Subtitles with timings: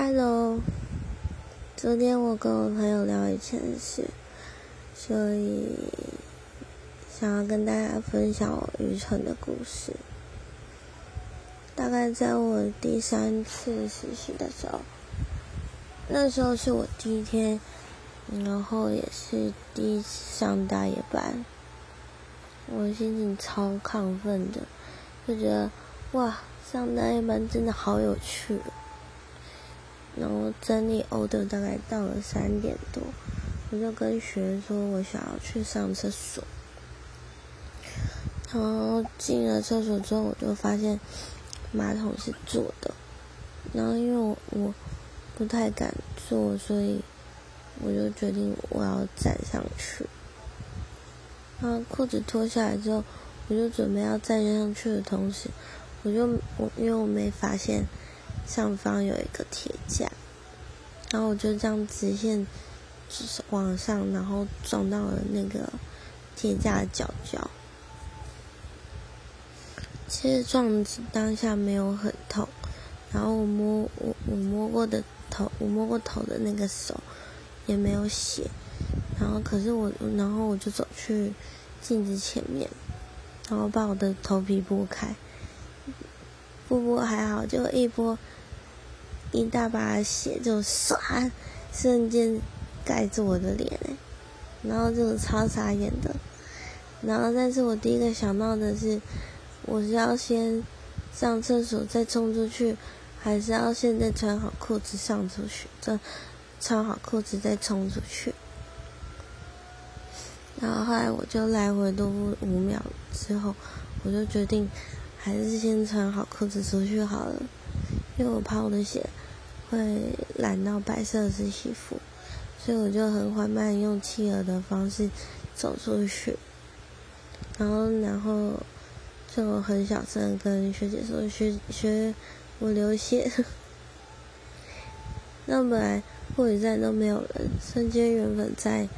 [0.00, 0.60] Hello，
[1.76, 4.04] 昨天我跟我朋友聊以前的事，
[4.94, 5.74] 所以
[7.10, 9.96] 想要跟大家分享我愚蠢的故事。
[11.74, 14.78] 大概在我第三次实习的时候，
[16.06, 17.60] 那时候是我第一天，
[18.44, 21.44] 然后也是第一次上大夜班，
[22.68, 24.60] 我心情超亢奋的，
[25.26, 25.68] 就觉得
[26.12, 26.38] 哇，
[26.70, 28.60] 上大夜班真的好有趣。
[30.20, 33.02] 然后整理 order 大概到了三点多，
[33.70, 36.42] 我就跟学说我想要去上厕所。
[38.52, 40.98] 然后进了厕所之后，我就发现
[41.70, 42.92] 马桶是坐的。
[43.72, 44.74] 然后因为我我
[45.36, 45.94] 不太敢
[46.28, 47.00] 坐，所以
[47.80, 50.06] 我就决定我要站上去。
[51.60, 53.04] 然后裤子脱下来之后，
[53.48, 55.48] 我就准备要站上去的同时，
[56.02, 57.84] 我就我因为我没发现。
[58.48, 60.10] 上方有一个铁架，
[61.12, 62.46] 然后我就这样直线
[63.50, 65.70] 往上，然后撞到了那个
[66.34, 67.50] 铁架的角角。
[70.08, 72.48] 其实撞当下没有很痛，
[73.12, 76.98] 然后我摸我我摸过的头，我摸过头的那个手
[77.66, 78.50] 也没有血。
[79.20, 81.34] 然后可是我，然后我就走去
[81.82, 82.70] 镜子前面，
[83.50, 85.14] 然后把我的头皮拨开，
[86.66, 88.18] 不拨还好，就一拨。
[89.32, 91.30] 一大把血就唰，
[91.72, 92.40] 瞬间
[92.84, 93.90] 盖住我的脸哎，
[94.62, 96.16] 然后就超傻眼的，
[97.02, 99.00] 然后但是我第一个想到的是，
[99.62, 100.62] 我是要先
[101.14, 102.76] 上厕所再冲出去，
[103.20, 105.98] 还是要现在穿好裤子上出去，再
[106.60, 108.34] 穿好裤子再冲出去？
[110.60, 112.06] 然后后来我就来回都
[112.40, 113.54] 五秒之后，
[114.02, 114.68] 我就决定
[115.16, 117.34] 还是先穿好裤子出去好了。
[118.18, 119.07] 因为我怕我的血
[119.70, 119.78] 会
[120.36, 121.98] 染到白色的西服，
[122.58, 125.10] 所以我就很缓慢用企鹅的方式
[125.54, 126.36] 走出去，
[127.58, 128.54] 然后然后
[129.34, 132.14] 就很小声跟学姐说：“学学，
[132.58, 133.30] 我流血。
[135.44, 136.02] ”那本来
[136.34, 138.88] 护理站都没有人，瞬间原本在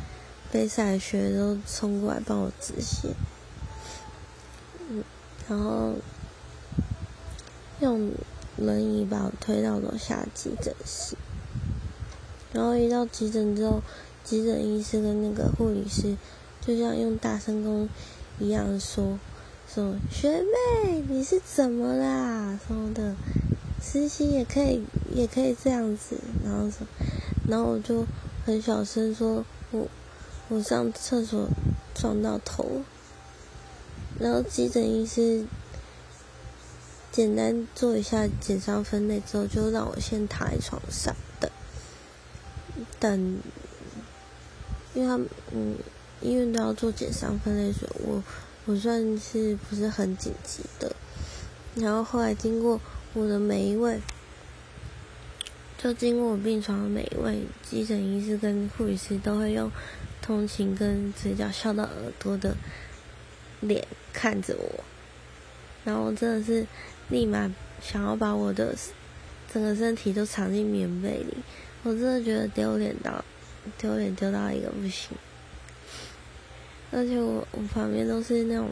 [0.53, 3.09] 备赛学都冲过来帮我止血，
[4.89, 5.03] 嗯，
[5.49, 5.95] 然后
[7.81, 8.13] 用。
[8.61, 11.17] 轮椅把我推到楼下急诊室，
[12.53, 13.81] 然后一到急诊之后，
[14.23, 16.15] 急诊医师跟那个护理师
[16.61, 17.89] 就像用大声公
[18.39, 19.19] 一样说
[19.67, 22.61] ：“说学妹你是怎么啦？
[22.69, 23.17] 什么的，
[23.83, 26.87] 实习也可以也可以这样子。”然后说，
[27.49, 28.05] 然后我就
[28.45, 29.43] 很小声说
[29.73, 29.89] ：“我
[30.51, 31.49] 我上厕所
[31.95, 32.83] 撞到头。”
[34.21, 35.47] 然后急诊医师。
[37.13, 41.51] 简单做一下减伤分类之后，就让我先躺在床上等，
[43.01, 43.39] 等，
[44.95, 45.77] 因为他们嗯，
[46.21, 48.23] 医院都要做减伤分类，所以我
[48.67, 50.95] 我算是不是很紧急的。
[51.75, 52.81] 然后后来经过
[53.13, 54.01] 我的每一位，
[55.79, 59.71] 就经过我病床的每一位急诊医师跟护理师，都会用
[60.23, 62.57] 同情跟嘴角笑到耳朵的
[63.61, 64.85] 脸看着我，
[65.85, 66.67] 然后我真的是。
[67.11, 67.53] 立马
[67.83, 68.73] 想要把我的
[69.53, 71.37] 整个身体都藏进棉被里，
[71.83, 73.25] 我真的觉得丢脸到
[73.79, 75.11] 丢脸丢到一个不行。
[76.93, 78.69] 而且我我旁边都是那种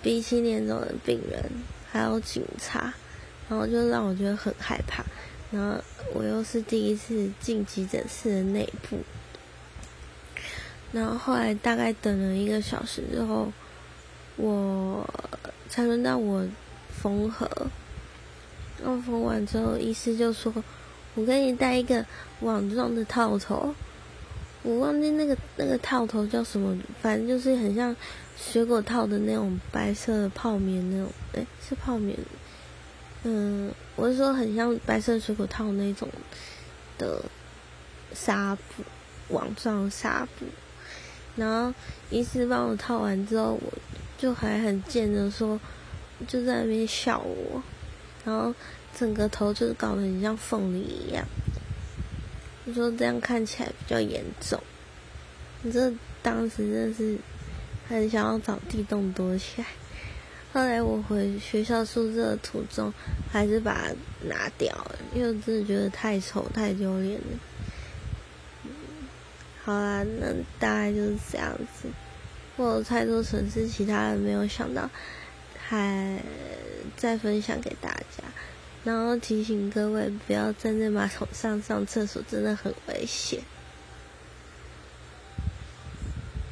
[0.00, 1.38] 鼻青脸肿的病人，
[1.92, 2.94] 还有警察，
[3.46, 5.04] 然后就让我觉得很害怕。
[5.50, 5.78] 然后
[6.14, 8.98] 我又是第一次进急诊室的内部，
[10.92, 13.52] 然后后来大概等了一个小时之后，
[14.36, 15.08] 我
[15.68, 16.46] 才轮到我。
[17.02, 17.48] 缝合，
[18.82, 20.52] 然后缝完之后，医师就说
[21.16, 22.04] ：“我给你戴一个
[22.40, 23.74] 网状的套头，
[24.62, 27.96] 我忘记那个那个套头叫什么，反正就是很像
[28.36, 32.14] 水果套的那种白色的泡棉那种，哎，是泡棉，
[33.22, 36.06] 嗯，我是说很像白色水果套那种
[36.98, 37.22] 的
[38.12, 38.84] 纱布，
[39.34, 40.44] 网状纱布。
[41.36, 41.72] 然后
[42.10, 43.72] 医师帮我套完之后，我
[44.20, 45.58] 就还很贱的说。”
[46.28, 47.62] 就在那边笑我，
[48.26, 48.54] 然后
[48.94, 51.24] 整个头就是搞得很像凤梨一样。
[52.66, 54.62] 你说这样看起来比较严重，
[55.62, 55.90] 你这
[56.20, 57.16] 当时真的是
[57.88, 59.66] 很想要找地洞躲起来。
[60.52, 62.92] 后来我回学校宿舍的途中，
[63.32, 63.94] 还是把它
[64.28, 67.38] 拿掉了，因为真的觉得太丑太丢脸了。
[69.64, 71.50] 好啦，那大概就是这样
[71.80, 71.88] 子。
[72.60, 74.88] 我有太多城市，其他人没有想到。
[75.72, 76.20] 还
[76.96, 78.24] 再分享给大家，
[78.82, 83.40] 然后提醒各位不要站在马桶上上厕所，真的很危险。